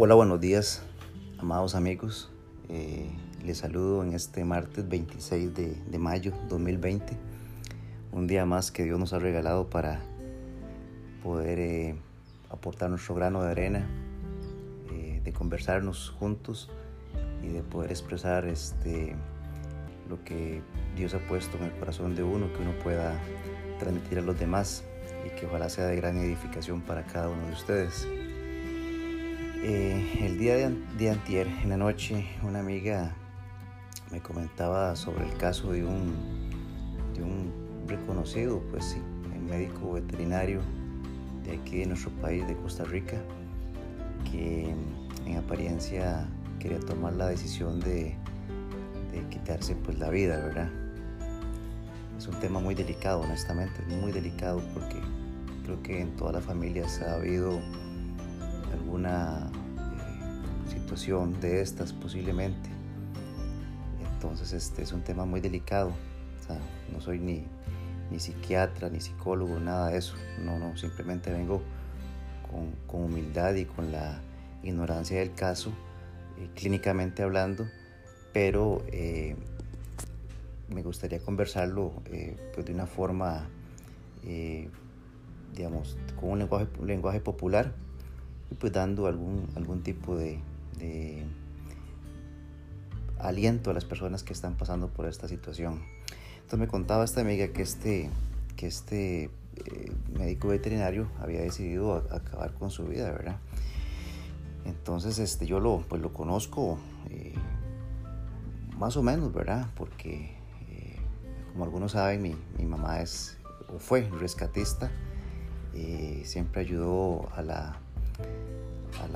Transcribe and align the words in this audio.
Hola, 0.00 0.14
buenos 0.14 0.40
días, 0.40 0.84
amados 1.38 1.74
amigos. 1.74 2.30
Eh, 2.68 3.10
les 3.44 3.58
saludo 3.58 4.04
en 4.04 4.12
este 4.12 4.44
martes 4.44 4.88
26 4.88 5.52
de, 5.52 5.98
mayo 5.98 6.32
2020. 6.48 7.16
Un 8.12 8.28
día 8.28 8.46
más 8.46 8.70
que 8.70 8.84
Dios 8.84 8.96
nos 9.00 9.12
ha 9.12 9.18
regalado 9.18 9.68
para 9.68 10.00
poder 11.20 11.58
eh, 11.58 11.96
aportar 12.48 12.90
nuestro 12.90 13.16
grano 13.16 13.42
de 13.42 13.50
arena, 13.50 13.88
eh, 14.92 15.20
de 15.24 15.32
conversarnos 15.32 16.10
juntos 16.10 16.70
y 17.42 17.48
de 17.48 17.64
poder 17.64 17.90
expresar 17.90 18.46
este, 18.46 19.16
lo 20.08 20.22
que 20.22 20.62
Dios 20.94 21.12
ha 21.14 21.18
puesto 21.26 21.58
en 21.58 21.64
el 21.64 21.72
corazón 21.72 22.14
de 22.14 22.22
uno, 22.22 22.52
que 22.52 22.62
uno 22.62 22.78
pueda 22.84 23.18
transmitir 23.80 24.20
a 24.20 24.22
los 24.22 24.38
demás 24.38 24.84
y 25.26 25.30
que 25.40 25.46
ojalá 25.46 25.68
sea 25.68 25.86
de 25.86 25.96
gran 25.96 26.18
edificación 26.18 26.82
para 26.82 27.04
cada 27.04 27.28
uno 27.28 27.44
de 27.48 27.52
ustedes. 27.52 28.06
Eh, 29.70 30.24
el 30.24 30.38
día 30.38 30.56
de, 30.56 31.10
antier, 31.10 31.46
en 31.46 31.68
la 31.68 31.76
noche, 31.76 32.24
una 32.42 32.60
amiga 32.60 33.14
me 34.10 34.18
comentaba 34.18 34.96
sobre 34.96 35.28
el 35.28 35.36
caso 35.36 35.72
de 35.72 35.84
un, 35.84 36.14
de 37.14 37.22
un 37.22 37.52
reconocido, 37.86 38.62
pues 38.70 38.86
sí, 38.86 39.02
médico 39.46 39.92
veterinario 39.92 40.62
de 41.44 41.58
aquí 41.58 41.80
de 41.80 41.86
nuestro 41.88 42.10
país, 42.12 42.46
de 42.46 42.56
Costa 42.56 42.84
Rica, 42.84 43.18
que 44.30 44.74
en 45.26 45.36
apariencia 45.36 46.26
quería 46.58 46.80
tomar 46.80 47.12
la 47.12 47.26
decisión 47.26 47.78
de, 47.80 48.16
de 49.12 49.22
quitarse 49.28 49.74
pues 49.74 49.98
la 49.98 50.08
vida, 50.08 50.38
¿verdad? 50.38 50.70
Es 52.16 52.26
un 52.26 52.40
tema 52.40 52.58
muy 52.58 52.74
delicado, 52.74 53.20
honestamente, 53.20 53.82
muy 54.00 54.12
delicado 54.12 54.62
porque 54.72 54.96
creo 55.66 55.82
que 55.82 56.00
en 56.00 56.16
todas 56.16 56.36
las 56.36 56.44
familias 56.46 57.02
ha 57.02 57.16
habido 57.16 57.60
alguna 58.72 59.50
eh, 60.92 61.40
de 61.40 61.60
estas 61.60 61.92
posiblemente. 61.92 62.70
Entonces 64.14 64.52
este 64.52 64.82
es 64.82 64.92
un 64.92 65.02
tema 65.02 65.24
muy 65.24 65.40
delicado. 65.40 65.92
no 66.92 67.00
soy 67.00 67.18
ni, 67.18 67.44
ni 68.10 68.18
psiquiatra, 68.18 68.88
ni 68.88 69.00
psicólogo, 69.00 69.60
nada 69.60 69.90
de 69.90 69.98
eso. 69.98 70.14
No, 70.44 70.58
no, 70.58 70.76
simplemente 70.76 71.32
vengo 71.32 71.62
con, 72.50 72.72
con 72.86 73.04
humildad 73.04 73.54
y 73.54 73.64
con 73.64 73.92
la 73.92 74.20
ignorancia 74.62 75.18
del 75.20 75.34
caso, 75.34 75.70
eh, 76.38 76.48
clínicamente 76.54 77.22
hablando, 77.22 77.68
pero 78.32 78.82
eh, 78.88 79.36
me 80.68 80.82
gustaría 80.82 81.20
conversarlo 81.20 81.92
pues 82.54 82.66
de 82.66 82.74
una 82.74 82.86
forma, 82.86 83.46
digamos, 85.54 85.96
con 86.18 86.30
un 86.30 86.38
lenguaje, 86.40 86.66
lenguaje 86.84 87.20
popular 87.20 87.72
y 88.50 88.54
pues 88.54 88.72
dando 88.72 89.06
algún, 89.06 89.48
algún 89.54 89.82
tipo 89.82 90.16
de, 90.16 90.40
aliento 93.18 93.70
a 93.70 93.74
las 93.74 93.84
personas 93.84 94.22
que 94.22 94.32
están 94.32 94.54
pasando 94.54 94.88
por 94.88 95.06
esta 95.06 95.28
situación. 95.28 95.82
Entonces 96.36 96.58
me 96.58 96.68
contaba 96.68 97.04
esta 97.04 97.20
amiga 97.20 97.48
que 97.48 97.62
este, 97.62 98.10
que 98.56 98.66
este 98.66 99.24
eh, 99.24 99.92
médico 100.18 100.48
veterinario 100.48 101.08
había 101.20 101.40
decidido 101.40 101.96
acabar 102.10 102.54
con 102.54 102.70
su 102.70 102.86
vida, 102.86 103.10
¿verdad? 103.10 103.36
Entonces 104.64 105.18
este, 105.18 105.46
yo 105.46 105.60
lo, 105.60 105.84
pues 105.88 106.00
lo 106.00 106.12
conozco 106.12 106.78
eh, 107.10 107.34
más 108.78 108.96
o 108.96 109.02
menos, 109.02 109.32
¿verdad? 109.32 109.66
Porque 109.76 110.36
eh, 110.70 110.96
como 111.52 111.64
algunos 111.64 111.92
saben, 111.92 112.22
mi, 112.22 112.36
mi, 112.56 112.64
mamá 112.64 113.00
es 113.00 113.36
o 113.74 113.78
fue 113.78 114.08
rescatista, 114.18 114.90
siempre 116.24 116.62
ayudó 116.62 117.28
a 117.36 117.42
la 117.42 117.78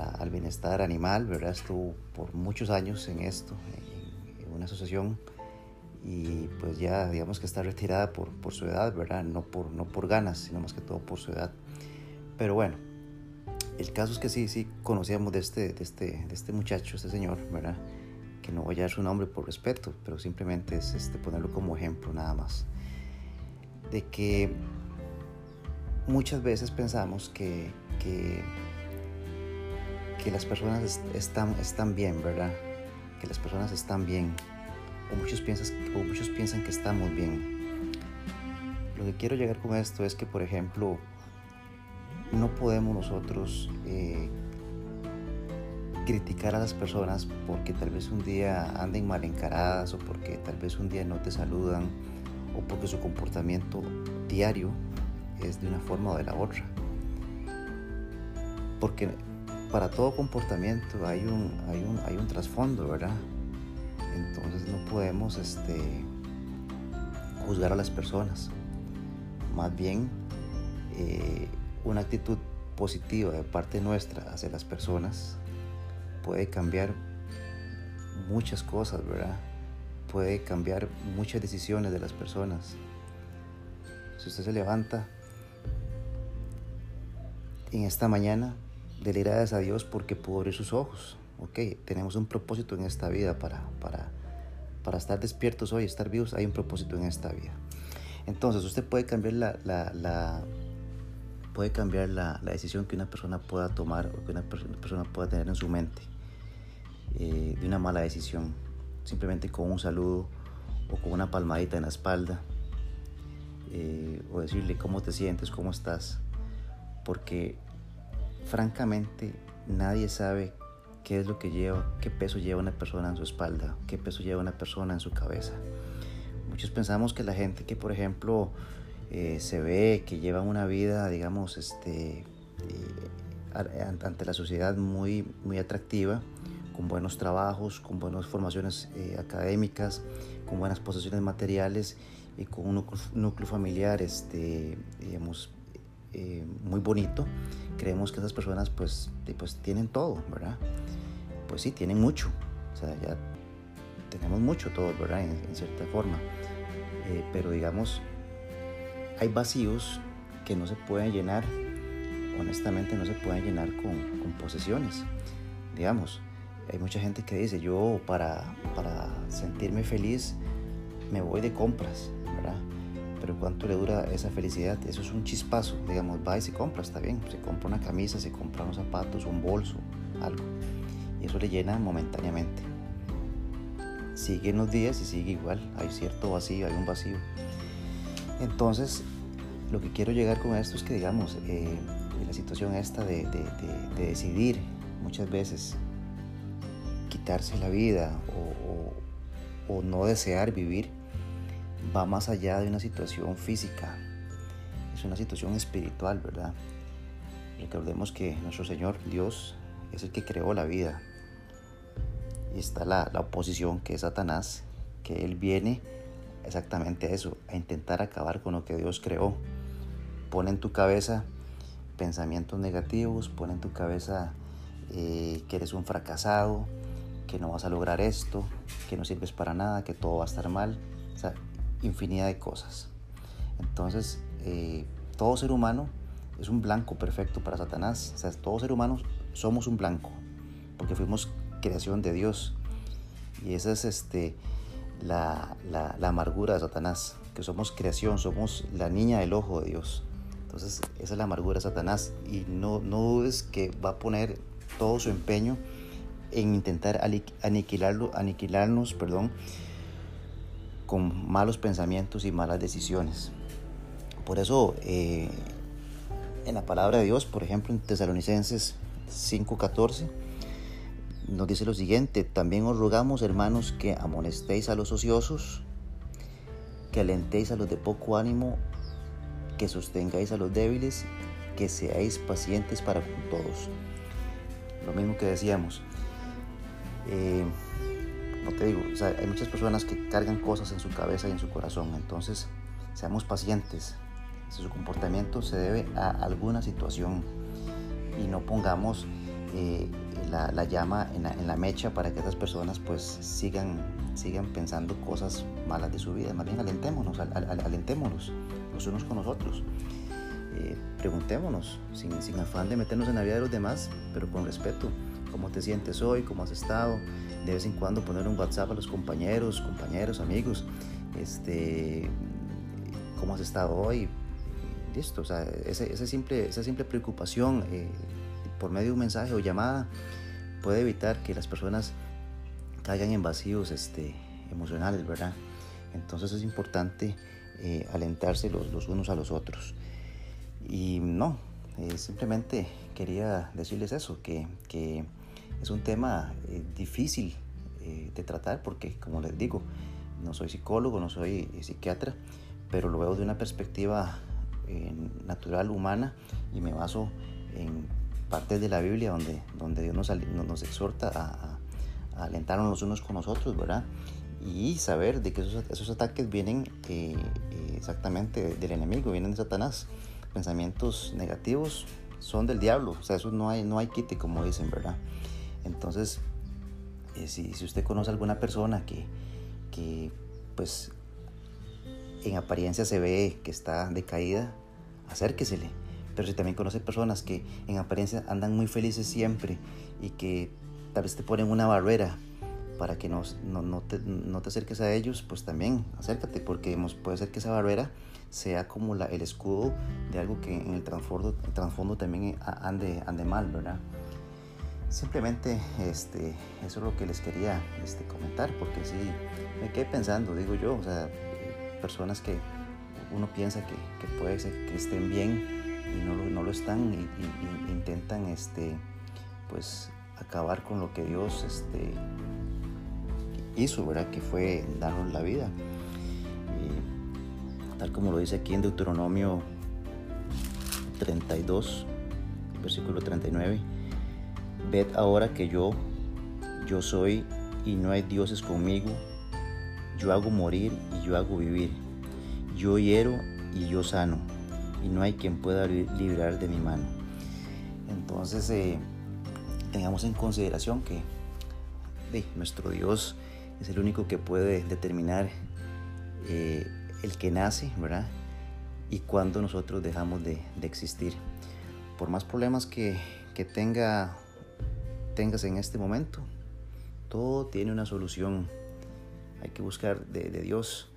al 0.00 0.30
bienestar 0.30 0.82
animal, 0.82 1.26
¿verdad? 1.26 1.50
Estuvo 1.50 1.94
por 2.14 2.34
muchos 2.34 2.70
años 2.70 3.08
en 3.08 3.20
esto, 3.20 3.54
en, 3.76 4.52
una 4.52 4.66
asociación 4.66 5.18
y 6.04 6.48
pues 6.60 6.78
ya 6.78 7.08
digamos 7.08 7.40
que 7.40 7.46
está 7.46 7.62
retirada 7.62 8.12
por, 8.12 8.28
por, 8.28 8.52
su 8.52 8.66
edad, 8.66 8.94
¿verdad? 8.94 9.24
No 9.24 9.42
por, 9.42 9.70
no 9.70 9.86
por 9.86 10.08
ganas, 10.08 10.38
sino 10.38 10.60
más 10.60 10.74
que 10.74 10.80
todo 10.80 10.98
por 10.98 11.18
su 11.18 11.32
edad. 11.32 11.52
Pero 12.36 12.54
bueno, 12.54 12.76
el 13.78 13.92
caso 13.92 14.12
es 14.12 14.18
que 14.18 14.28
sí, 14.28 14.48
sí 14.48 14.68
conocíamos 14.82 15.32
de 15.32 15.38
este, 15.38 15.72
de 15.72 15.82
este, 15.82 16.24
de 16.28 16.34
este 16.34 16.52
muchacho, 16.52 16.96
este 16.96 17.08
señor, 17.08 17.38
¿verdad? 17.50 17.76
Que 18.42 18.52
no 18.52 18.62
voy 18.62 18.76
a 18.78 18.82
dar 18.82 18.90
su 18.90 19.02
nombre 19.02 19.26
por 19.26 19.46
respeto, 19.46 19.94
pero 20.04 20.18
simplemente 20.18 20.76
es 20.76 20.94
este, 20.94 21.18
ponerlo 21.18 21.50
como 21.50 21.76
ejemplo 21.76 22.12
nada 22.12 22.34
más. 22.34 22.66
De 23.90 24.04
que 24.04 24.52
muchas 26.06 26.42
veces 26.42 26.70
pensamos 26.70 27.28
que, 27.30 27.70
que 27.98 28.42
que 30.22 30.30
las 30.30 30.44
personas 30.44 31.00
están, 31.14 31.54
están 31.60 31.94
bien, 31.94 32.22
¿verdad? 32.22 32.52
Que 33.20 33.26
las 33.26 33.38
personas 33.38 33.72
están 33.72 34.06
bien. 34.06 34.34
O 35.12 35.16
muchos, 35.16 35.40
piensas, 35.40 35.72
o 35.94 35.98
muchos 35.98 36.28
piensan 36.28 36.62
que 36.62 36.70
estamos 36.70 37.10
bien. 37.14 37.92
Lo 38.96 39.04
que 39.04 39.14
quiero 39.14 39.36
llegar 39.36 39.58
con 39.58 39.76
esto 39.76 40.04
es 40.04 40.14
que, 40.14 40.26
por 40.26 40.42
ejemplo, 40.42 40.98
no 42.32 42.54
podemos 42.54 42.94
nosotros 42.94 43.68
eh, 43.84 44.30
criticar 46.06 46.54
a 46.54 46.58
las 46.58 46.72
personas 46.72 47.26
porque 47.46 47.72
tal 47.72 47.90
vez 47.90 48.08
un 48.08 48.24
día 48.24 48.70
anden 48.80 49.06
mal 49.06 49.24
encaradas 49.24 49.92
o 49.94 49.98
porque 49.98 50.38
tal 50.38 50.56
vez 50.56 50.78
un 50.78 50.88
día 50.88 51.04
no 51.04 51.16
te 51.16 51.30
saludan 51.30 51.88
o 52.56 52.60
porque 52.60 52.86
su 52.86 53.00
comportamiento 53.00 53.82
diario 54.28 54.70
es 55.42 55.60
de 55.60 55.68
una 55.68 55.80
forma 55.80 56.12
o 56.12 56.16
de 56.16 56.24
la 56.24 56.34
otra. 56.34 56.64
Porque 58.80 59.10
para 59.72 59.88
todo 59.88 60.14
comportamiento 60.14 61.06
hay 61.06 61.24
un, 61.24 61.50
hay 61.66 61.82
un, 61.82 61.98
hay 62.04 62.16
un 62.18 62.28
trasfondo, 62.28 62.88
¿verdad? 62.88 63.16
Entonces 64.14 64.68
no 64.68 64.84
podemos 64.84 65.38
este, 65.38 66.04
juzgar 67.46 67.72
a 67.72 67.76
las 67.76 67.88
personas. 67.90 68.50
Más 69.56 69.74
bien, 69.74 70.10
eh, 70.98 71.48
una 71.84 72.02
actitud 72.02 72.36
positiva 72.76 73.32
de 73.32 73.44
parte 73.44 73.80
nuestra 73.80 74.30
hacia 74.30 74.50
las 74.50 74.62
personas 74.62 75.36
puede 76.22 76.48
cambiar 76.48 76.92
muchas 78.28 78.62
cosas, 78.62 79.06
¿verdad? 79.06 79.36
Puede 80.12 80.42
cambiar 80.42 80.86
muchas 81.16 81.40
decisiones 81.40 81.92
de 81.92 81.98
las 81.98 82.12
personas. 82.12 82.74
Si 84.18 84.28
usted 84.28 84.44
se 84.44 84.52
levanta 84.52 85.08
en 87.72 87.84
esta 87.84 88.06
mañana 88.06 88.54
Dele 89.02 89.24
gracias 89.24 89.52
a 89.52 89.58
Dios 89.58 89.84
porque 89.84 90.14
pudo 90.14 90.38
abrir 90.38 90.54
sus 90.54 90.72
ojos. 90.72 91.16
Ok, 91.40 91.58
tenemos 91.84 92.14
un 92.14 92.26
propósito 92.26 92.76
en 92.76 92.84
esta 92.84 93.08
vida 93.08 93.36
para, 93.36 93.68
para, 93.80 94.10
para 94.84 94.98
estar 94.98 95.18
despiertos 95.18 95.72
hoy, 95.72 95.84
estar 95.84 96.08
vivos, 96.08 96.34
hay 96.34 96.46
un 96.46 96.52
propósito 96.52 96.96
en 96.96 97.04
esta 97.04 97.32
vida. 97.32 97.52
Entonces 98.26 98.62
usted 98.62 98.84
puede 98.84 99.04
cambiar 99.04 99.34
la, 99.34 99.58
la, 99.64 100.44
puede 101.52 101.72
cambiar 101.72 102.10
la, 102.10 102.38
la, 102.44 102.52
decisión 102.52 102.84
que 102.84 102.94
una 102.94 103.06
persona 103.06 103.40
pueda 103.40 103.70
tomar 103.70 104.06
o 104.06 104.24
que 104.24 104.30
una, 104.30 104.42
persona 104.42 105.02
pueda 105.02 105.28
tener 105.28 105.48
en 105.48 105.56
su 105.56 105.68
mente 105.68 106.02
eh, 107.18 107.56
de 107.60 107.66
una 107.66 107.80
mala 107.80 108.02
decisión, 108.02 108.54
simplemente 109.02 109.48
con 109.48 109.68
un 109.68 109.80
saludo 109.80 110.28
o 110.88 110.96
con 110.96 111.10
una 111.10 111.28
palmadita 111.28 111.76
en 111.76 111.82
la 111.82 111.88
espalda 111.88 112.40
eh, 113.72 114.22
o 114.32 114.40
decirle 114.40 114.76
cómo 114.76 115.00
te 115.00 115.10
sientes, 115.10 115.50
cómo 115.50 115.72
estás, 115.72 116.20
porque 117.04 117.58
francamente 118.44 119.34
nadie 119.66 120.08
sabe 120.08 120.52
qué 121.04 121.18
es 121.18 121.26
lo 121.26 121.38
que 121.38 121.50
lleva, 121.50 121.94
qué 122.00 122.10
peso 122.10 122.38
lleva 122.38 122.60
una 122.60 122.72
persona 122.72 123.08
en 123.08 123.16
su 123.16 123.22
espalda, 123.22 123.76
qué 123.86 123.98
peso 123.98 124.22
lleva 124.22 124.40
una 124.40 124.56
persona 124.56 124.94
en 124.94 125.00
su 125.00 125.10
cabeza. 125.10 125.52
Muchos 126.48 126.70
pensamos 126.70 127.14
que 127.14 127.24
la 127.24 127.34
gente 127.34 127.64
que, 127.64 127.76
por 127.76 127.92
ejemplo, 127.92 128.50
eh, 129.10 129.40
se 129.40 129.60
ve 129.60 130.04
que 130.06 130.20
lleva 130.20 130.40
una 130.40 130.66
vida, 130.66 131.08
digamos, 131.08 131.56
este, 131.56 132.20
eh, 132.20 133.84
ante 134.02 134.24
la 134.24 134.32
sociedad 134.32 134.76
muy, 134.76 135.26
muy 135.44 135.58
atractiva, 135.58 136.22
con 136.74 136.88
buenos 136.88 137.18
trabajos, 137.18 137.80
con 137.80 137.98
buenas 137.98 138.26
formaciones 138.26 138.88
eh, 138.96 139.16
académicas, 139.18 140.02
con 140.48 140.58
buenas 140.58 140.80
posesiones 140.80 141.20
materiales 141.20 141.96
y 142.38 142.44
con 142.46 142.66
un 142.66 142.86
núcleo 143.14 143.46
familiar, 143.46 144.00
este, 144.00 144.78
digamos, 145.00 145.50
muy 146.64 146.80
bonito, 146.80 147.26
creemos 147.82 148.12
que 148.12 148.20
esas 148.20 148.32
personas 148.32 148.70
pues, 148.70 149.10
pues 149.36 149.56
tienen 149.56 149.88
todo, 149.88 150.22
¿verdad? 150.30 150.56
Pues 151.48 151.62
sí, 151.62 151.72
tienen 151.72 152.00
mucho, 152.00 152.30
o 152.72 152.76
sea, 152.76 152.94
ya 153.00 153.16
tenemos 154.08 154.38
mucho 154.38 154.70
todos, 154.70 154.96
¿verdad? 155.00 155.22
En, 155.22 155.56
cierta 155.56 155.84
forma. 155.86 156.16
Eh, 157.08 157.24
pero 157.32 157.50
digamos, 157.50 158.00
hay 159.18 159.26
vacíos 159.26 160.00
que 160.44 160.54
no 160.54 160.68
se 160.68 160.76
pueden 160.76 161.10
llenar, 161.10 161.44
honestamente 162.38 162.94
no 162.94 163.04
se 163.04 163.14
pueden 163.14 163.44
llenar 163.44 163.74
con, 163.74 164.20
con 164.20 164.30
posesiones. 164.38 165.02
Digamos, 165.74 166.20
hay 166.72 166.78
mucha 166.78 167.00
gente 167.00 167.24
que 167.24 167.36
dice, 167.36 167.58
yo 167.58 168.00
para, 168.06 168.44
para 168.76 169.08
sentirme 169.28 169.82
feliz 169.82 170.36
me 171.10 171.20
voy 171.20 171.40
de 171.40 171.52
compras, 171.52 172.10
¿verdad? 172.36 172.60
Pero 173.22 173.38
¿cuánto 173.38 173.68
le 173.68 173.74
dura 173.74 174.02
esa 174.12 174.30
felicidad? 174.30 174.76
Eso 174.84 175.00
es 175.00 175.12
un 175.12 175.22
chispazo, 175.22 175.76
digamos, 175.88 176.18
va 176.26 176.36
y 176.38 176.40
se 176.40 176.52
compra, 176.52 176.82
está 176.82 176.98
bien, 176.98 177.20
se 177.30 177.38
compra 177.38 177.68
una 177.68 177.78
camisa, 177.78 178.18
se 178.18 178.32
compra 178.32 178.64
unos 178.64 178.74
zapatos, 178.74 179.26
un 179.26 179.40
bolso, 179.40 179.76
algo. 180.20 180.42
Y 181.20 181.26
eso 181.26 181.38
le 181.38 181.48
llena 181.48 181.78
momentáneamente. 181.78 182.64
Siguen 184.16 184.56
los 184.56 184.72
días 184.72 185.00
y 185.00 185.04
sigue 185.04 185.30
igual, 185.30 185.60
hay 185.76 185.88
cierto 185.90 186.32
vacío, 186.32 186.66
hay 186.66 186.72
un 186.72 186.84
vacío. 186.84 187.16
Entonces, 188.40 189.04
lo 189.70 189.80
que 189.80 189.92
quiero 189.92 190.10
llegar 190.10 190.40
con 190.40 190.56
esto 190.56 190.74
es 190.74 190.82
que, 190.82 190.94
digamos, 190.94 191.38
eh, 191.46 191.78
la 192.26 192.32
situación 192.32 192.74
esta 192.74 193.04
de, 193.04 193.28
decidir 193.96 194.58
muchas 195.00 195.30
veces 195.30 195.76
quitarse 197.08 197.56
la 197.58 197.68
vida 197.68 198.18
o, 199.68 199.72
o 199.72 199.82
no 199.82 200.06
desear 200.06 200.50
vivir, 200.50 200.90
va 201.94 202.06
más 202.06 202.28
allá 202.28 202.60
de 202.60 202.68
una 202.68 202.80
situación 202.80 203.36
física, 203.36 203.96
es 204.94 205.04
una 205.04 205.16
situación 205.16 205.54
espiritual, 205.54 206.20
¿verdad? 206.20 206.52
Recordemos 207.58 208.12
que 208.12 208.36
nuestro 208.36 208.64
Señor 208.64 208.96
Dios 209.04 209.54
es 209.92 210.02
el 210.02 210.10
que 210.10 210.24
creó 210.24 210.52
la 210.54 210.64
vida. 210.64 211.00
Y 212.54 212.58
está 212.58 212.84
la, 212.84 213.10
oposición 213.14 213.80
que 213.80 213.94
es 213.94 214.02
Satanás, 214.02 214.64
que 215.02 215.24
Él 215.24 215.36
viene 215.36 215.80
exactamente 216.44 217.06
a 217.06 217.10
eso, 217.10 217.36
a 217.48 217.56
intentar 217.56 218.02
acabar 218.02 218.42
con 218.42 218.52
lo 218.54 218.64
que 218.64 218.76
Dios 218.76 219.00
creó. 219.00 219.36
Pone 220.30 220.50
en 220.50 220.58
tu 220.58 220.72
cabeza 220.72 221.24
pensamientos 221.96 222.58
negativos, 222.58 223.28
pone 223.28 223.52
en 223.54 223.60
tu 223.60 223.72
cabeza 223.72 224.32
eh, 224.90 225.42
que 225.48 225.56
eres 225.56 225.72
un 225.72 225.84
fracasado, 225.84 226.66
que 227.26 227.38
no 227.38 227.50
vas 227.50 227.64
a 227.64 227.70
lograr 227.70 228.00
esto, 228.00 228.44
que 228.90 228.96
no 228.96 229.04
sirves 229.04 229.32
para 229.32 229.54
nada, 229.54 229.84
que 229.84 229.94
todo 229.94 230.18
va 230.18 230.24
a 230.24 230.26
estar 230.26 230.48
mal, 230.48 230.78
o 231.14 231.18
sea, 231.18 231.34
infinidad 231.82 232.26
de 232.26 232.38
cosas. 232.38 232.88
Entonces, 233.58 234.20
eh, 234.44 234.84
todo 235.16 235.36
ser 235.36 235.52
humano 235.52 235.88
es 236.38 236.48
un 236.48 236.62
blanco 236.62 236.96
perfecto 236.96 237.40
para 237.40 237.56
Satanás. 237.56 238.12
O 238.14 238.18
sea, 238.18 238.32
todo 238.32 238.58
ser 238.58 238.72
humano 238.72 238.98
somos 239.32 239.66
un 239.66 239.76
blanco, 239.76 240.10
porque 240.76 240.94
fuimos 240.94 241.28
creación 241.60 242.02
de 242.02 242.12
Dios. 242.12 242.54
Y 243.44 243.54
esa 243.54 243.72
es 243.72 243.84
este, 243.84 244.36
la, 245.02 245.56
amargura 246.02 246.54
de 246.54 246.60
Satanás, 246.60 247.16
que 247.34 247.42
somos 247.42 247.72
creación, 247.72 248.18
somos 248.18 248.64
la 248.74 248.88
niña 248.88 249.20
del 249.20 249.32
ojo 249.32 249.60
de 249.60 249.70
Dios. 249.70 250.04
Entonces, 250.42 250.80
esa 250.98 251.14
es 251.14 251.18
la 251.18 251.24
amargura 251.24 251.58
de 251.58 251.62
Satanás. 251.62 252.12
Y 252.30 252.44
no, 252.48 252.80
no 252.80 252.98
dudes 252.98 253.42
que 253.42 253.70
va 253.84 253.90
a 253.90 253.98
poner 253.98 254.38
todo 254.78 254.98
su 255.00 255.10
empeño 255.10 255.56
en 256.32 256.54
intentar 256.54 257.00
aniquilarlo, 257.42 258.10
aniquilarnos 258.14 258.94
perdón, 258.94 259.30
con 260.92 261.26
malos 261.26 261.56
pensamientos 261.56 262.26
y 262.26 262.32
malas 262.32 262.60
decisiones. 262.60 263.32
Por 264.26 264.38
eso, 264.38 264.74
eh, 264.82 265.30
en 266.44 266.54
la 266.54 266.66
palabra 266.66 266.98
de 266.98 267.04
Dios, 267.04 267.24
por 267.24 267.42
ejemplo, 267.42 267.72
en 267.72 267.80
Tesalonicenses 267.80 268.74
5:14, 269.08 270.10
nos 271.28 271.46
dice 271.46 271.64
lo 271.64 271.72
siguiente, 271.72 272.24
también 272.24 272.66
os 272.66 272.76
rogamos, 272.76 273.22
hermanos, 273.22 273.72
que 273.72 273.96
amonestéis 273.98 274.68
a 274.68 274.74
los 274.74 274.92
ociosos, 274.92 275.62
que 276.92 277.00
alentéis 277.00 277.52
a 277.52 277.56
los 277.56 277.70
de 277.70 277.78
poco 277.78 278.18
ánimo, 278.18 278.58
que 279.56 279.68
sostengáis 279.68 280.30
a 280.30 280.36
los 280.36 280.52
débiles, 280.52 281.06
que 281.56 281.70
seáis 281.70 282.18
pacientes 282.18 282.82
para 282.82 283.00
con 283.00 283.30
todos. 283.30 283.70
Lo 284.84 284.92
mismo 284.92 285.16
que 285.16 285.24
decíamos. 285.24 285.80
Eh, 287.08 287.46
no 288.44 288.52
te 288.52 288.66
digo, 288.66 288.80
hay 289.18 289.26
muchas 289.26 289.48
personas 289.48 289.84
que 289.84 290.08
cargan 290.08 290.38
cosas 290.38 290.72
en 290.72 290.80
su 290.80 290.88
cabeza 290.90 291.28
y 291.28 291.32
en 291.32 291.38
su 291.38 291.48
corazón, 291.48 291.94
entonces 291.94 292.48
seamos 292.94 293.24
pacientes, 293.24 293.96
si 294.48 294.62
su 294.62 294.68
comportamiento 294.68 295.42
se 295.42 295.56
debe 295.56 295.86
a 295.96 296.10
alguna 296.10 296.60
situación 296.60 297.24
y 298.22 298.26
no 298.26 298.40
pongamos 298.40 299.06
eh, 299.54 299.90
la, 300.30 300.64
llama 300.64 301.08
en 301.14 301.46
la, 301.46 301.56
mecha 301.56 301.92
para 301.92 302.12
que 302.12 302.20
esas 302.20 302.36
personas 302.36 302.78
pues 302.78 303.02
sigan, 303.02 303.80
sigan 304.14 304.46
pensando 304.46 304.98
cosas 305.02 305.44
malas 305.68 305.92
de 305.92 305.98
su 305.98 306.14
vida. 306.14 306.32
Más 306.32 306.46
bien 306.46 306.58
alentémonos, 306.58 307.18
alentémonos 307.20 308.32
los 308.72 308.86
unos 308.86 309.04
con 309.04 309.18
los 309.18 309.26
otros. 309.26 309.62
Eh, 310.54 310.76
preguntémonos, 310.98 311.80
sin, 311.92 312.22
sin, 312.22 312.38
afán 312.38 312.68
de 312.68 312.76
meternos 312.76 313.08
en 313.08 313.16
la 313.16 313.22
vida 313.22 313.34
de 313.34 313.40
los 313.40 313.50
demás, 313.50 313.90
pero 314.14 314.30
con 314.30 314.44
respeto. 314.44 314.88
¿Cómo 315.32 315.48
te 315.48 315.60
sientes 315.60 316.00
hoy? 316.02 316.22
¿Cómo 316.22 316.44
has 316.44 316.52
estado? 316.52 316.98
De 317.44 317.54
vez 317.54 317.66
en 317.66 317.72
cuando 317.72 318.04
poner 318.04 318.28
un 318.28 318.38
WhatsApp 318.38 318.70
a 318.70 318.74
los 318.74 318.86
compañeros, 318.86 319.60
compañeros, 319.60 320.20
amigos. 320.20 320.64
Este, 321.18 322.08
¿Cómo 323.18 323.34
has 323.34 323.40
estado 323.40 323.74
hoy? 323.74 324.08
listo, 324.94 325.22
o 325.22 325.24
sea, 325.24 325.42
esa, 325.66 326.06
simple, 326.06 326.48
esa 326.48 326.62
simple 326.62 326.84
preocupación 326.84 327.64
eh, 327.70 327.88
por 328.58 328.70
medio 328.70 328.88
de 328.88 328.92
un 328.92 328.98
mensaje 328.98 329.32
o 329.32 329.38
llamada 329.38 329.88
puede 330.62 330.80
evitar 330.80 331.22
que 331.22 331.34
las 331.34 331.46
personas 331.46 331.92
caigan 332.82 333.10
en 333.10 333.22
vacíos 333.22 333.70
este, 333.70 334.14
emocionales, 334.50 335.06
¿verdad? 335.06 335.32
Entonces 335.94 336.32
es 336.32 336.42
importante 336.42 337.16
eh, 337.60 337.86
alentarse 337.92 338.50
los, 338.50 338.88
unos 338.88 339.08
a 339.08 339.14
los 339.14 339.30
otros. 339.30 339.74
Y 340.68 341.00
no, 341.00 341.38
eh, 341.78 341.98
simplemente 341.98 342.66
quería 342.94 343.50
decirles 343.54 343.92
eso, 343.92 344.22
que, 344.22 344.46
que 344.68 345.04
es 345.62 345.70
un 345.70 345.80
tema 345.80 346.34
difícil 346.76 347.34
de 347.80 348.22
tratar 348.22 348.62
porque, 348.62 348.98
como 348.98 349.20
les 349.20 349.36
digo, 349.38 349.62
no 350.22 350.34
soy 350.34 350.48
psicólogo, 350.48 351.00
no 351.00 351.08
soy 351.08 351.48
psiquiatra, 351.62 352.14
pero 352.70 352.88
lo 352.88 352.98
veo 352.98 353.14
de 353.14 353.22
una 353.22 353.38
perspectiva 353.38 354.18
natural, 355.26 355.70
humana, 355.70 356.14
y 356.54 356.60
me 356.60 356.72
baso 356.72 357.08
en 357.56 357.86
partes 358.32 358.60
de 358.60 358.68
la 358.68 358.80
Biblia 358.80 359.10
donde, 359.10 359.42
donde 359.58 359.82
Dios 359.82 359.94
nos, 359.94 360.10
nos 360.46 360.62
exhorta 360.62 361.10
a, 361.14 361.58
alentarnos 362.24 362.68
los 362.68 362.82
unos 362.82 363.00
con 363.00 363.16
los 363.16 363.28
otros, 363.28 363.56
¿verdad? 363.56 363.84
Y 364.44 364.76
saber 364.76 365.22
de 365.22 365.32
que 365.32 365.42
esos, 365.42 365.64
esos 365.70 365.90
ataques 365.90 366.28
vienen 366.28 366.64
eh, 366.88 367.14
eh, 367.50 367.74
exactamente 367.76 368.54
del 368.56 368.72
enemigo, 368.72 369.12
vienen 369.12 369.30
de 369.32 369.36
Satanás. 369.36 369.86
Pensamientos 370.32 371.14
negativos 371.16 371.86
son 372.20 372.46
del 372.46 372.58
diablo, 372.58 372.96
o 372.98 373.02
sea, 373.02 373.16
eso 373.16 373.30
no 373.30 373.50
hay, 373.50 373.64
no 373.64 373.78
hay 373.78 373.88
quite, 373.88 374.16
como 374.16 374.44
dicen, 374.44 374.70
¿verdad? 374.70 374.96
Entonces, 375.64 376.20
eh, 377.16 377.28
si, 377.28 377.52
usted 377.64 377.84
conoce 377.84 378.10
a 378.10 378.12
alguna 378.12 378.40
persona 378.40 378.84
que, 378.86 379.06
que, 379.70 380.10
pues, 380.56 380.92
en 382.24 382.36
apariencia 382.36 382.84
se 382.84 382.98
ve 382.98 383.38
que 383.42 383.50
está 383.50 383.88
decaída, 383.90 384.52
acérquesele. 385.10 385.70
Pero 386.14 386.28
si 386.28 386.34
también 386.34 386.54
conoce 386.54 386.80
personas 386.80 387.22
que 387.22 387.44
en 387.66 387.78
apariencia 387.78 388.24
andan 388.28 388.56
muy 388.56 388.66
felices 388.66 389.06
siempre 389.06 389.58
y 390.00 390.10
que 390.10 390.50
tal 390.92 391.04
vez 391.04 391.16
te 391.16 391.22
ponen 391.22 391.50
una 391.50 391.66
barrera 391.66 392.18
para 392.78 392.98
que 392.98 393.08
no, 393.08 393.22
no, 393.44 393.80
te, 393.82 393.98
no 394.00 394.42
te, 394.42 394.48
acerques 394.48 394.80
a 394.80 394.92
ellos, 394.92 395.22
pues 395.22 395.44
también 395.44 395.84
acércate, 395.98 396.40
porque 396.40 396.76
puede 397.02 397.16
ser 397.16 397.30
que 397.30 397.38
esa 397.38 397.50
barrera 397.50 397.90
sea 398.30 398.66
como 398.66 398.94
el 398.94 399.22
escudo 399.22 399.72
de 400.10 400.18
algo 400.18 400.40
que 400.40 400.54
en 400.54 400.74
el 400.74 400.82
trasfondo, 400.82 401.34
trasfondo 401.54 401.96
también 401.96 402.36
ande, 402.40 403.02
ande 403.06 403.24
mal, 403.24 403.50
¿verdad? 403.50 403.78
Simplemente 404.92 405.58
este, 405.80 406.34
eso 406.66 406.80
es 406.80 406.84
lo 406.84 406.94
que 406.94 407.06
les 407.06 407.22
quería 407.22 407.62
este, 407.82 408.04
comentar, 408.04 408.52
porque 408.58 408.84
sí, 408.84 409.10
me 409.58 409.72
quedé 409.72 409.86
pensando, 409.86 410.34
digo 410.34 410.54
yo, 410.54 410.74
o 410.74 410.82
sea, 410.82 411.08
personas 411.80 412.20
que 412.20 412.36
uno 413.10 413.26
piensa 413.32 413.64
que, 413.64 413.72
que 413.72 414.18
puede 414.18 414.38
ser 414.38 414.52
que 414.66 414.76
estén 414.76 415.08
bien 415.08 415.86
y 415.96 416.04
no 416.04 416.14
lo, 416.14 416.26
no 416.26 416.42
lo 416.42 416.50
están 416.50 416.92
y, 416.92 417.72
intentan 417.72 418.26
este, 418.26 418.76
pues, 419.48 419.88
acabar 420.18 420.62
con 420.62 420.78
lo 420.78 420.92
que 420.92 421.04
Dios 421.06 421.42
este, 421.46 421.94
hizo, 423.56 423.86
¿verdad? 423.86 424.10
Que 424.10 424.20
fue 424.20 424.62
darnos 424.78 425.10
la 425.10 425.22
vida. 425.22 425.48
tal 427.78 427.92
como 427.92 428.12
lo 428.12 428.18
dice 428.18 428.36
aquí 428.36 428.52
en 428.52 428.60
Deuteronomio 428.60 429.40
32, 430.98 431.86
versículo 432.62 433.00
39. 433.00 433.71
Ved 434.72 434.96
ahora 434.96 435.32
que 435.32 435.48
yo, 435.48 435.70
yo 436.66 436.82
soy 436.82 437.24
y 437.64 437.76
no 437.76 437.92
hay 437.92 438.02
dioses 438.02 438.42
conmigo. 438.42 438.90
Yo 439.98 440.12
hago 440.12 440.30
morir 440.30 440.72
y 440.98 441.06
yo 441.06 441.16
hago 441.16 441.36
vivir 441.36 441.70
yo 442.56 442.78
hiero 442.78 443.18
y 443.54 443.68
yo 443.68 443.82
sano, 443.82 444.18
y 444.84 444.88
no 444.88 445.02
hay 445.02 445.14
quien 445.14 445.38
pueda 445.38 445.66
librar 445.66 446.38
de 446.38 446.48
mi 446.48 446.58
mano. 446.58 446.84
Entonces, 447.88 448.48
eh, 448.50 448.78
tengamos 449.72 450.04
en 450.04 450.12
consideración 450.12 450.82
que 450.82 451.02
nuestro 452.36 452.70
Dios 452.70 453.16
es 453.60 453.68
el 453.68 453.78
único 453.78 454.06
que 454.06 454.18
puede 454.18 454.62
determinar 454.64 455.30
eh, 456.28 456.66
el 457.02 457.16
que 457.16 457.30
nace, 457.30 457.72
¿verdad? 457.78 458.06
Y 458.90 459.00
cuando 459.00 459.40
nosotros 459.40 459.82
dejamos 459.82 460.22
de, 460.22 460.40
existir. 460.62 461.14
Por 461.98 462.10
más 462.10 462.24
problemas 462.24 462.66
que, 462.66 462.98
tenga, 463.54 464.16
tengas 465.14 465.44
en 465.44 465.56
este 465.56 465.78
momento, 465.78 466.20
todo 467.08 467.46
tiene 467.46 467.72
una 467.72 467.86
solución. 467.86 468.48
Hay 469.42 469.50
que 469.50 469.62
buscar 469.62 470.06
de 470.06 470.30
Dios 470.42 470.88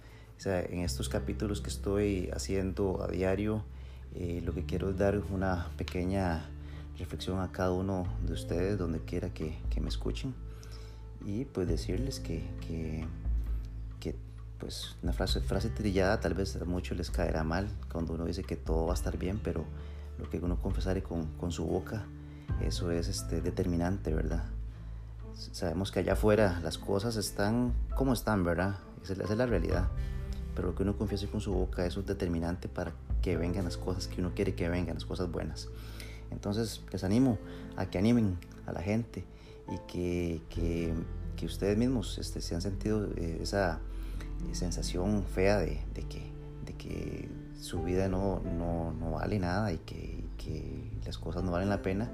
en 0.43 0.81
estos 0.81 1.09
capítulos 1.09 1.61
que 1.61 1.69
estoy 1.69 2.29
haciendo 2.33 3.01
a 3.01 3.07
diario, 3.07 3.63
eh, 4.13 4.41
lo 4.45 4.53
que 4.53 4.65
quiero 4.65 4.89
es 4.89 4.97
dar 4.97 5.21
una 5.31 5.69
pequeña 5.77 6.45
reflexión 6.97 7.39
a 7.39 7.51
cada 7.51 7.71
uno 7.71 8.05
de 8.25 8.33
ustedes, 8.33 8.77
donde 8.77 8.99
quiera 8.99 9.33
que, 9.33 9.57
me 9.81 9.89
escuchen. 9.89 10.33
Y 11.25 11.45
pues 11.45 11.67
decirles 11.67 12.19
que, 12.19 12.43
que, 12.61 13.05
que, 13.99 14.15
pues 14.59 14.95
una 15.01 15.13
frase, 15.13 15.41
frase 15.41 15.69
trillada 15.69 16.19
tal 16.19 16.33
vez 16.33 16.55
a 16.55 16.65
muchos 16.65 16.97
les 16.97 17.09
caerá 17.09 17.43
mal 17.43 17.67
cuando 17.91 18.13
uno 18.13 18.25
dice 18.25 18.43
que 18.43 18.55
todo 18.55 18.85
va 18.85 18.91
a 18.91 18.95
estar 18.95 19.17
bien, 19.17 19.39
pero 19.43 19.65
lo 20.19 20.29
que 20.29 20.37
uno 20.39 20.61
confesare 20.61 21.01
con, 21.01 21.25
con 21.37 21.51
su 21.51 21.65
boca, 21.65 22.05
eso 22.61 22.91
es 22.91 23.07
este, 23.07 23.41
determinante, 23.41 24.13
¿verdad? 24.13 24.45
Sabemos 25.33 25.91
que 25.91 25.99
allá 25.99 26.13
afuera 26.13 26.59
las 26.63 26.77
cosas 26.77 27.15
están 27.17 27.73
como 27.95 28.13
están, 28.13 28.43
¿verdad? 28.43 28.77
Esa, 29.03 29.13
es 29.13 29.29
la 29.37 29.45
realidad. 29.45 29.87
Pero 30.55 30.69
lo 30.69 30.75
que 30.75 30.83
uno 30.83 30.97
confiese 30.97 31.27
con 31.27 31.41
su 31.41 31.53
boca, 31.53 31.85
eso 31.85 31.99
es 31.99 32.05
determinante 32.05 32.69
para 32.69 32.93
que 33.21 33.35
vengan 33.35 33.65
las 33.65 33.77
cosas 33.77 34.07
que 34.07 34.21
uno 34.21 34.31
quiere 34.33 34.55
que 34.55 34.69
vengan, 34.69 34.95
las 34.95 35.05
cosas 35.05 35.29
buenas. 35.31 35.67
Entonces 36.31 36.81
les 36.91 37.03
animo 37.03 37.37
a 37.75 37.87
que 37.87 37.97
animen 37.97 38.37
a 38.65 38.71
la 38.71 38.81
gente 38.81 39.25
y 39.69 39.77
que, 39.91 40.41
que, 40.49 40.93
que 41.35 41.45
ustedes 41.45 41.77
mismos 41.77 42.17
este, 42.17 42.41
se 42.41 42.55
han 42.55 42.61
sentido 42.61 43.09
eh, 43.17 43.39
esa 43.41 43.79
sensación 44.53 45.23
fea 45.23 45.57
de, 45.57 45.81
de, 45.93 46.03
que, 46.03 46.21
de 46.65 46.73
que 46.73 47.29
su 47.59 47.83
vida 47.83 48.07
no, 48.07 48.41
no, 48.41 48.93
no 48.93 49.11
vale 49.11 49.39
nada 49.39 49.71
y 49.71 49.77
que, 49.79 50.23
que, 50.37 50.91
las 51.05 51.17
cosas 51.17 51.43
no 51.43 51.51
valen 51.51 51.69
la 51.69 51.83
pena, 51.83 52.09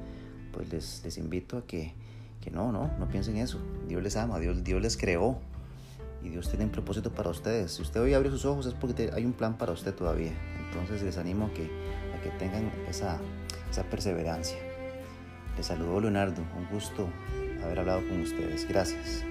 pues 0.51 0.71
les, 0.71 1.01
les 1.03 1.17
invito 1.17 1.57
a 1.57 1.65
que, 1.65 1.93
que 2.41 2.51
no, 2.51 2.71
no, 2.71 2.91
no 2.97 3.07
piensen 3.07 3.37
eso. 3.37 3.59
Dios 3.87 4.01
les 4.03 4.15
ama, 4.15 4.39
Dios, 4.39 4.63
Dios 4.63 4.81
les 4.81 4.97
creó 4.97 5.39
y 6.23 6.29
Dios 6.29 6.49
tiene 6.49 6.65
un 6.65 6.71
propósito 6.71 7.11
para 7.11 7.29
ustedes. 7.29 7.73
Si 7.73 7.81
usted 7.81 8.01
hoy 8.01 8.13
abre 8.13 8.29
sus 8.29 8.45
ojos 8.45 8.65
es 8.65 8.73
porque 8.73 9.11
hay 9.13 9.25
un 9.25 9.33
plan 9.33 9.57
para 9.57 9.71
usted 9.71 9.93
todavía. 9.93 10.33
Entonces 10.67 11.01
les 11.03 11.17
animo 11.17 11.47
a 11.47 11.53
que, 11.53 11.69
que 12.23 12.29
tengan 12.37 12.71
esa, 12.87 13.19
esa 13.69 13.83
perseverancia. 13.83 14.57
Les 15.57 15.65
saludo 15.65 15.99
Leonardo, 15.99 16.41
un 16.57 16.67
gusto 16.69 17.09
haber 17.63 17.79
hablado 17.79 18.07
con 18.07 18.21
ustedes. 18.21 18.67
Gracias. 18.67 19.30